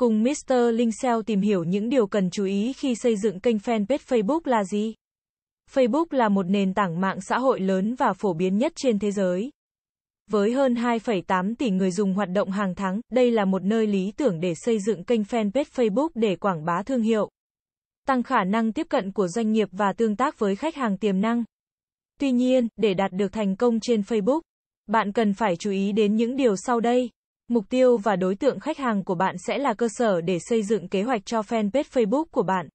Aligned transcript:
Cùng 0.00 0.22
Mr. 0.22 0.54
Linh 0.74 0.92
SEO 0.92 1.22
tìm 1.22 1.40
hiểu 1.40 1.64
những 1.64 1.88
điều 1.88 2.06
cần 2.06 2.30
chú 2.30 2.44
ý 2.44 2.72
khi 2.72 2.94
xây 2.94 3.16
dựng 3.16 3.40
kênh 3.40 3.56
fanpage 3.56 3.98
Facebook 4.08 4.40
là 4.44 4.64
gì? 4.64 4.94
Facebook 5.72 6.04
là 6.10 6.28
một 6.28 6.42
nền 6.42 6.74
tảng 6.74 7.00
mạng 7.00 7.20
xã 7.20 7.38
hội 7.38 7.60
lớn 7.60 7.94
và 7.94 8.12
phổ 8.12 8.34
biến 8.34 8.58
nhất 8.58 8.72
trên 8.76 8.98
thế 8.98 9.10
giới. 9.10 9.50
Với 10.30 10.52
hơn 10.52 10.74
2,8 10.74 11.54
tỷ 11.54 11.70
người 11.70 11.90
dùng 11.90 12.14
hoạt 12.14 12.28
động 12.30 12.50
hàng 12.50 12.74
tháng, 12.74 13.00
đây 13.12 13.30
là 13.30 13.44
một 13.44 13.62
nơi 13.62 13.86
lý 13.86 14.12
tưởng 14.16 14.40
để 14.40 14.54
xây 14.54 14.78
dựng 14.80 15.04
kênh 15.04 15.22
fanpage 15.22 15.64
Facebook 15.74 16.08
để 16.14 16.36
quảng 16.36 16.64
bá 16.64 16.82
thương 16.82 17.02
hiệu, 17.02 17.28
tăng 18.06 18.22
khả 18.22 18.44
năng 18.44 18.72
tiếp 18.72 18.86
cận 18.90 19.12
của 19.12 19.28
doanh 19.28 19.52
nghiệp 19.52 19.68
và 19.72 19.92
tương 19.92 20.16
tác 20.16 20.38
với 20.38 20.56
khách 20.56 20.76
hàng 20.76 20.98
tiềm 20.98 21.20
năng. 21.20 21.44
Tuy 22.20 22.32
nhiên, 22.32 22.68
để 22.76 22.94
đạt 22.94 23.12
được 23.12 23.32
thành 23.32 23.56
công 23.56 23.80
trên 23.80 24.00
Facebook, 24.00 24.40
bạn 24.86 25.12
cần 25.12 25.34
phải 25.34 25.56
chú 25.56 25.70
ý 25.70 25.92
đến 25.92 26.16
những 26.16 26.36
điều 26.36 26.56
sau 26.56 26.80
đây. 26.80 27.10
Mục 27.50 27.64
tiêu 27.68 27.96
và 27.96 28.16
đối 28.16 28.34
tượng 28.34 28.60
khách 28.60 28.78
hàng 28.78 29.04
của 29.04 29.14
bạn 29.14 29.36
sẽ 29.38 29.58
là 29.58 29.74
cơ 29.74 29.88
sở 29.88 30.20
để 30.20 30.38
xây 30.38 30.62
dựng 30.62 30.88
kế 30.88 31.02
hoạch 31.02 31.26
cho 31.26 31.40
fanpage 31.40 31.82
Facebook 31.82 32.24
của 32.24 32.42
bạn. 32.42 32.68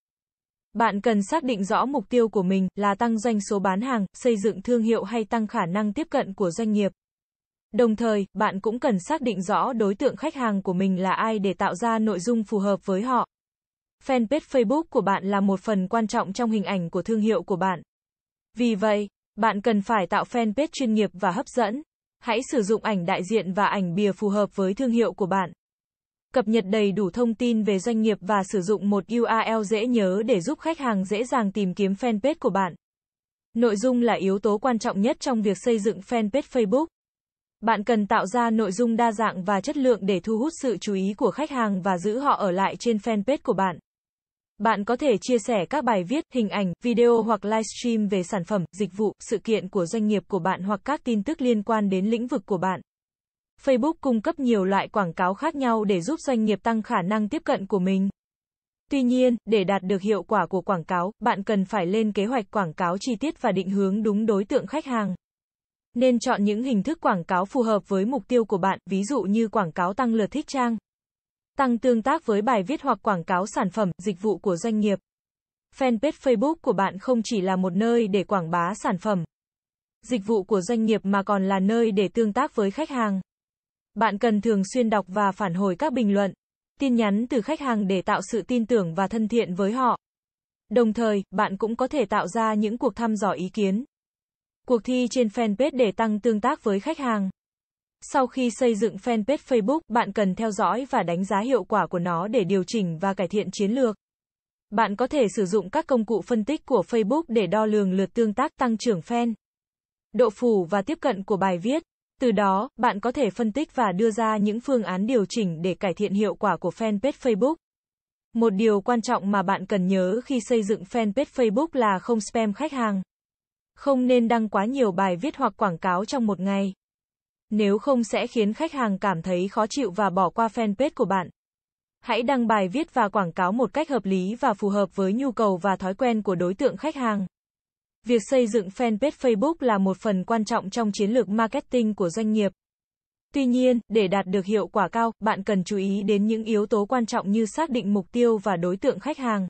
Bạn 0.73 1.01
cần 1.01 1.23
xác 1.23 1.43
định 1.43 1.63
rõ 1.63 1.85
mục 1.85 2.09
tiêu 2.09 2.29
của 2.29 2.43
mình 2.43 2.67
là 2.75 2.95
tăng 2.95 3.17
doanh 3.17 3.39
số 3.49 3.59
bán 3.59 3.81
hàng, 3.81 4.05
xây 4.13 4.37
dựng 4.37 4.61
thương 4.61 4.81
hiệu 4.81 5.03
hay 5.03 5.25
tăng 5.25 5.47
khả 5.47 5.65
năng 5.65 5.93
tiếp 5.93 6.07
cận 6.09 6.33
của 6.33 6.51
doanh 6.51 6.71
nghiệp. 6.71 6.91
Đồng 7.73 7.95
thời, 7.95 8.25
bạn 8.33 8.59
cũng 8.59 8.79
cần 8.79 8.99
xác 8.99 9.21
định 9.21 9.41
rõ 9.41 9.73
đối 9.73 9.95
tượng 9.95 10.15
khách 10.15 10.35
hàng 10.35 10.61
của 10.61 10.73
mình 10.73 11.01
là 11.01 11.13
ai 11.13 11.39
để 11.39 11.53
tạo 11.53 11.75
ra 11.75 11.99
nội 11.99 12.19
dung 12.19 12.43
phù 12.43 12.59
hợp 12.59 12.85
với 12.85 13.01
họ. 13.01 13.27
Fanpage 14.05 14.39
Facebook 14.39 14.83
của 14.83 15.01
bạn 15.01 15.23
là 15.25 15.39
một 15.39 15.59
phần 15.59 15.87
quan 15.87 16.07
trọng 16.07 16.33
trong 16.33 16.51
hình 16.51 16.63
ảnh 16.63 16.89
của 16.89 17.01
thương 17.01 17.19
hiệu 17.19 17.43
của 17.43 17.55
bạn. 17.55 17.81
Vì 18.57 18.75
vậy, 18.75 19.09
bạn 19.35 19.61
cần 19.61 19.81
phải 19.81 20.07
tạo 20.07 20.23
fanpage 20.23 20.67
chuyên 20.71 20.93
nghiệp 20.93 21.09
và 21.13 21.31
hấp 21.31 21.47
dẫn. 21.47 21.81
Hãy 22.25 22.39
sử 22.51 22.61
dụng 22.61 22.83
ảnh 22.83 23.05
đại 23.05 23.23
diện 23.23 23.53
và 23.53 23.65
ảnh 23.65 23.95
bìa 23.95 24.11
phù 24.11 24.29
hợp 24.29 24.55
với 24.55 24.73
thương 24.73 24.91
hiệu 24.91 25.13
của 25.13 25.25
bạn. 25.25 25.51
Cập 26.33 26.47
nhật 26.47 26.63
đầy 26.67 26.91
đủ 26.91 27.09
thông 27.09 27.35
tin 27.35 27.63
về 27.63 27.79
doanh 27.79 28.01
nghiệp 28.01 28.17
và 28.21 28.43
sử 28.43 28.61
dụng 28.61 28.89
một 28.89 29.03
URL 29.15 29.63
dễ 29.63 29.87
nhớ 29.87 30.23
để 30.25 30.41
giúp 30.41 30.59
khách 30.59 30.79
hàng 30.79 31.05
dễ 31.05 31.23
dàng 31.23 31.51
tìm 31.51 31.73
kiếm 31.73 31.93
fanpage 31.93 32.35
của 32.39 32.49
bạn. 32.49 32.75
Nội 33.53 33.75
dung 33.75 34.01
là 34.01 34.13
yếu 34.13 34.39
tố 34.39 34.57
quan 34.57 34.79
trọng 34.79 35.01
nhất 35.01 35.17
trong 35.19 35.41
việc 35.41 35.57
xây 35.57 35.79
dựng 35.79 35.99
fanpage 35.99 36.41
Facebook. 36.51 36.85
Bạn 37.61 37.83
cần 37.83 38.07
tạo 38.07 38.25
ra 38.25 38.49
nội 38.49 38.71
dung 38.71 38.95
đa 38.95 39.11
dạng 39.11 39.43
và 39.43 39.61
chất 39.61 39.77
lượng 39.77 39.99
để 40.01 40.19
thu 40.19 40.37
hút 40.37 40.53
sự 40.61 40.77
chú 40.77 40.93
ý 40.93 41.13
của 41.17 41.31
khách 41.31 41.51
hàng 41.51 41.81
và 41.81 41.97
giữ 41.97 42.19
họ 42.19 42.33
ở 42.35 42.51
lại 42.51 42.75
trên 42.79 42.97
fanpage 42.97 43.37
của 43.43 43.53
bạn. 43.53 43.79
Bạn 44.57 44.83
có 44.83 44.95
thể 44.95 45.17
chia 45.21 45.37
sẻ 45.39 45.65
các 45.69 45.83
bài 45.83 46.03
viết, 46.03 46.25
hình 46.33 46.49
ảnh, 46.49 46.73
video 46.83 47.21
hoặc 47.21 47.45
livestream 47.45 48.07
về 48.07 48.23
sản 48.23 48.43
phẩm, 48.43 48.65
dịch 48.71 48.89
vụ, 48.97 49.13
sự 49.19 49.37
kiện 49.37 49.69
của 49.69 49.85
doanh 49.85 50.07
nghiệp 50.07 50.23
của 50.27 50.39
bạn 50.39 50.63
hoặc 50.63 50.81
các 50.85 51.03
tin 51.03 51.23
tức 51.23 51.41
liên 51.41 51.63
quan 51.63 51.89
đến 51.89 52.05
lĩnh 52.05 52.27
vực 52.27 52.45
của 52.45 52.57
bạn. 52.57 52.81
Facebook 53.63 53.93
cung 54.01 54.21
cấp 54.21 54.39
nhiều 54.39 54.65
loại 54.65 54.87
quảng 54.87 55.13
cáo 55.13 55.33
khác 55.33 55.55
nhau 55.55 55.83
để 55.83 56.01
giúp 56.01 56.19
doanh 56.19 56.45
nghiệp 56.45 56.59
tăng 56.63 56.81
khả 56.81 57.01
năng 57.01 57.29
tiếp 57.29 57.41
cận 57.45 57.65
của 57.65 57.79
mình. 57.79 58.09
Tuy 58.91 59.03
nhiên, 59.03 59.37
để 59.45 59.63
đạt 59.63 59.83
được 59.83 60.01
hiệu 60.01 60.23
quả 60.23 60.45
của 60.45 60.61
quảng 60.61 60.83
cáo, 60.83 61.11
bạn 61.19 61.43
cần 61.43 61.65
phải 61.65 61.85
lên 61.85 62.11
kế 62.11 62.25
hoạch 62.25 62.51
quảng 62.51 62.73
cáo 62.73 62.97
chi 62.97 63.15
tiết 63.15 63.41
và 63.41 63.51
định 63.51 63.69
hướng 63.69 64.03
đúng 64.03 64.25
đối 64.25 64.45
tượng 64.45 64.67
khách 64.67 64.85
hàng. 64.85 65.15
Nên 65.93 66.19
chọn 66.19 66.43
những 66.43 66.63
hình 66.63 66.83
thức 66.83 67.01
quảng 67.01 67.23
cáo 67.23 67.45
phù 67.45 67.61
hợp 67.61 67.89
với 67.89 68.05
mục 68.05 68.27
tiêu 68.27 68.45
của 68.45 68.57
bạn, 68.57 68.79
ví 68.89 69.03
dụ 69.03 69.21
như 69.21 69.47
quảng 69.47 69.71
cáo 69.71 69.93
tăng 69.93 70.13
lượt 70.13 70.31
thích 70.31 70.47
trang, 70.47 70.77
tăng 71.57 71.77
tương 71.77 72.01
tác 72.01 72.25
với 72.25 72.41
bài 72.41 72.63
viết 72.63 72.81
hoặc 72.81 72.99
quảng 73.01 73.23
cáo 73.23 73.45
sản 73.47 73.69
phẩm, 73.69 73.91
dịch 73.97 74.21
vụ 74.21 74.37
của 74.37 74.55
doanh 74.55 74.79
nghiệp. 74.79 74.99
Fanpage 75.77 76.11
Facebook 76.11 76.55
của 76.55 76.73
bạn 76.73 76.99
không 76.99 77.21
chỉ 77.23 77.41
là 77.41 77.55
một 77.55 77.73
nơi 77.75 78.07
để 78.07 78.23
quảng 78.23 78.51
bá 78.51 78.73
sản 78.73 78.97
phẩm, 78.97 79.23
dịch 80.05 80.21
vụ 80.25 80.43
của 80.43 80.61
doanh 80.61 80.85
nghiệp 80.85 81.01
mà 81.03 81.23
còn 81.23 81.47
là 81.47 81.59
nơi 81.59 81.91
để 81.91 82.07
tương 82.07 82.33
tác 82.33 82.55
với 82.55 82.71
khách 82.71 82.89
hàng. 82.89 83.21
Bạn 83.93 84.17
cần 84.17 84.41
thường 84.41 84.61
xuyên 84.73 84.89
đọc 84.89 85.05
và 85.07 85.31
phản 85.31 85.53
hồi 85.53 85.75
các 85.75 85.93
bình 85.93 86.13
luận, 86.13 86.33
tin 86.79 86.95
nhắn 86.95 87.25
từ 87.29 87.41
khách 87.41 87.59
hàng 87.59 87.87
để 87.87 88.01
tạo 88.01 88.21
sự 88.31 88.41
tin 88.41 88.65
tưởng 88.65 88.93
và 88.95 89.07
thân 89.07 89.27
thiện 89.27 89.53
với 89.53 89.71
họ. 89.71 89.97
Đồng 90.69 90.93
thời, 90.93 91.23
bạn 91.31 91.57
cũng 91.57 91.75
có 91.75 91.87
thể 91.87 92.05
tạo 92.05 92.27
ra 92.27 92.53
những 92.53 92.77
cuộc 92.77 92.95
thăm 92.95 93.15
dò 93.15 93.31
ý 93.31 93.49
kiến. 93.49 93.85
Cuộc 94.67 94.83
thi 94.83 95.07
trên 95.11 95.27
fanpage 95.27 95.71
để 95.73 95.91
tăng 95.91 96.19
tương 96.19 96.41
tác 96.41 96.63
với 96.63 96.79
khách 96.79 96.97
hàng. 96.97 97.29
Sau 98.11 98.27
khi 98.27 98.49
xây 98.51 98.75
dựng 98.75 98.95
fanpage 98.95 99.37
Facebook, 99.47 99.79
bạn 99.87 100.11
cần 100.11 100.35
theo 100.35 100.51
dõi 100.51 100.85
và 100.89 101.03
đánh 101.03 101.25
giá 101.25 101.39
hiệu 101.39 101.63
quả 101.63 101.87
của 101.87 101.99
nó 101.99 102.27
để 102.27 102.43
điều 102.43 102.63
chỉnh 102.67 102.97
và 102.97 103.13
cải 103.13 103.27
thiện 103.27 103.47
chiến 103.51 103.71
lược. 103.71 103.95
Bạn 104.69 104.95
có 104.95 105.07
thể 105.07 105.27
sử 105.35 105.45
dụng 105.45 105.69
các 105.69 105.87
công 105.87 106.05
cụ 106.05 106.21
phân 106.21 106.45
tích 106.45 106.65
của 106.65 106.83
Facebook 106.87 107.23
để 107.27 107.47
đo 107.47 107.65
lường 107.65 107.93
lượt 107.93 108.13
tương 108.13 108.33
tác 108.33 108.51
tăng 108.57 108.77
trưởng 108.77 108.99
fan, 108.99 109.33
độ 110.13 110.29
phủ 110.29 110.65
và 110.69 110.81
tiếp 110.81 110.97
cận 111.01 111.23
của 111.23 111.37
bài 111.37 111.57
viết. 111.57 111.83
Từ 112.21 112.31
đó, 112.31 112.69
bạn 112.77 112.99
có 112.99 113.11
thể 113.11 113.29
phân 113.29 113.51
tích 113.51 113.75
và 113.75 113.91
đưa 113.91 114.11
ra 114.11 114.37
những 114.37 114.59
phương 114.59 114.83
án 114.83 115.05
điều 115.05 115.25
chỉnh 115.29 115.61
để 115.61 115.73
cải 115.73 115.93
thiện 115.93 116.13
hiệu 116.13 116.35
quả 116.35 116.57
của 116.57 116.69
fanpage 116.69 117.11
Facebook. 117.21 117.55
Một 118.33 118.49
điều 118.49 118.81
quan 118.81 119.01
trọng 119.01 119.31
mà 119.31 119.43
bạn 119.43 119.65
cần 119.65 119.87
nhớ 119.87 120.21
khi 120.25 120.39
xây 120.49 120.63
dựng 120.63 120.83
fanpage 120.83 121.25
Facebook 121.35 121.67
là 121.73 121.99
không 121.99 122.19
spam 122.21 122.53
khách 122.53 122.71
hàng. 122.71 123.01
Không 123.75 124.07
nên 124.07 124.27
đăng 124.27 124.49
quá 124.49 124.65
nhiều 124.65 124.91
bài 124.91 125.15
viết 125.15 125.35
hoặc 125.35 125.53
quảng 125.57 125.77
cáo 125.77 126.05
trong 126.05 126.25
một 126.25 126.39
ngày. 126.39 126.73
Nếu 127.49 127.77
không 127.77 128.03
sẽ 128.03 128.27
khiến 128.27 128.53
khách 128.53 128.71
hàng 128.71 128.97
cảm 128.97 129.21
thấy 129.21 129.47
khó 129.47 129.65
chịu 129.69 129.91
và 129.91 130.09
bỏ 130.09 130.29
qua 130.29 130.47
fanpage 130.47 130.89
của 130.95 131.05
bạn. 131.05 131.29
Hãy 132.01 132.23
đăng 132.23 132.47
bài 132.47 132.67
viết 132.67 132.93
và 132.93 133.09
quảng 133.09 133.31
cáo 133.31 133.51
một 133.51 133.73
cách 133.73 133.89
hợp 133.89 134.05
lý 134.05 134.35
và 134.35 134.53
phù 134.53 134.69
hợp 134.69 134.95
với 134.95 135.13
nhu 135.13 135.31
cầu 135.31 135.57
và 135.57 135.75
thói 135.75 135.93
quen 135.93 136.21
của 136.21 136.35
đối 136.35 136.53
tượng 136.53 136.77
khách 136.77 136.95
hàng. 136.95 137.25
Việc 138.05 138.21
xây 138.29 138.47
dựng 138.47 138.67
fanpage 138.67 139.11
Facebook 139.21 139.55
là 139.59 139.77
một 139.77 139.97
phần 139.97 140.23
quan 140.23 140.45
trọng 140.45 140.69
trong 140.69 140.91
chiến 140.91 141.11
lược 141.11 141.29
marketing 141.29 141.93
của 141.93 142.09
doanh 142.09 142.31
nghiệp. 142.31 142.51
Tuy 143.33 143.45
nhiên, 143.45 143.79
để 143.89 144.07
đạt 144.07 144.25
được 144.27 144.45
hiệu 144.45 144.67
quả 144.67 144.87
cao, 144.87 145.11
bạn 145.19 145.43
cần 145.43 145.63
chú 145.63 145.77
ý 145.77 146.03
đến 146.03 146.25
những 146.25 146.43
yếu 146.43 146.65
tố 146.65 146.85
quan 146.85 147.05
trọng 147.05 147.31
như 147.31 147.45
xác 147.45 147.69
định 147.69 147.93
mục 147.93 148.05
tiêu 148.11 148.37
và 148.37 148.57
đối 148.57 148.77
tượng 148.77 148.99
khách 148.99 149.17
hàng. 149.17 149.47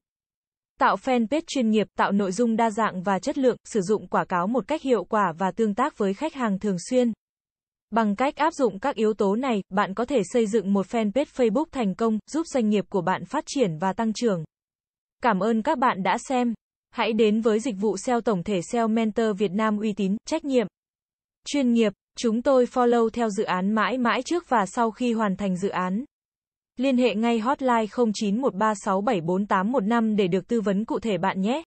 Tạo 0.80 0.96
fanpage 0.96 1.42
chuyên 1.48 1.70
nghiệp, 1.70 1.88
tạo 1.98 2.12
nội 2.12 2.32
dung 2.32 2.56
đa 2.56 2.70
dạng 2.70 3.04
và 3.04 3.20
chất 3.20 3.38
lượng, 3.38 3.58
sử 3.64 3.82
dụng 3.82 4.08
quảng 4.08 4.28
cáo 4.28 4.48
một 4.48 4.68
cách 4.68 4.82
hiệu 4.82 5.04
quả 5.04 5.34
và 5.38 5.52
tương 5.52 5.76
tác 5.76 5.98
với 5.98 6.14
khách 6.14 6.34
hàng 6.34 6.60
thường 6.60 6.78
xuyên. 6.90 7.12
Bằng 7.96 8.16
cách 8.16 8.36
áp 8.36 8.54
dụng 8.54 8.80
các 8.80 8.96
yếu 8.96 9.14
tố 9.14 9.36
này, 9.36 9.64
bạn 9.70 9.94
có 9.94 10.06
thể 10.06 10.22
xây 10.24 10.48
dựng 10.48 10.74
một 10.74 10.88
fanpage 10.88 11.26
Facebook 11.36 11.66
thành 11.72 11.96
công, 11.96 12.20
giúp 12.32 12.48
doanh 12.48 12.70
nghiệp 12.70 12.86
của 12.90 13.02
bạn 13.02 13.26
phát 13.26 13.44
triển 13.48 13.78
và 13.78 13.94
tăng 13.94 14.14
trưởng. 14.14 14.44
Cảm 15.24 15.40
ơn 15.40 15.62
các 15.62 15.78
bạn 15.78 16.04
đã 16.04 16.18
xem. 16.30 16.54
Hãy 16.92 17.14
đến 17.14 17.42
với 17.42 17.60
dịch 17.60 17.76
vụ 17.80 17.98
SEO 17.98 18.22
tổng 18.22 18.44
thể 18.44 18.60
SEO 18.72 18.88
Mentor 18.88 19.38
Việt 19.38 19.52
Nam 19.52 19.78
uy 19.78 19.94
tín, 19.94 20.18
trách 20.28 20.46
nhiệm, 20.46 20.68
chuyên 21.46 21.74
nghiệp. 21.74 21.94
Chúng 22.18 22.42
tôi 22.42 22.66
follow 22.66 23.10
theo 23.10 23.30
dự 23.30 23.44
án 23.44 23.72
mãi 23.72 23.98
mãi 23.98 24.24
trước 24.24 24.50
và 24.50 24.66
sau 24.66 24.92
khi 24.92 25.14
hoàn 25.14 25.36
thành 25.36 25.58
dự 25.58 25.70
án. 25.70 26.06
Liên 26.78 26.98
hệ 26.98 27.16
ngay 27.16 27.40
hotline 27.40 27.86
0913674815 27.86 30.16
để 30.16 30.28
được 30.28 30.48
tư 30.48 30.62
vấn 30.62 30.86
cụ 30.86 31.00
thể 31.00 31.18
bạn 31.18 31.42
nhé. 31.42 31.64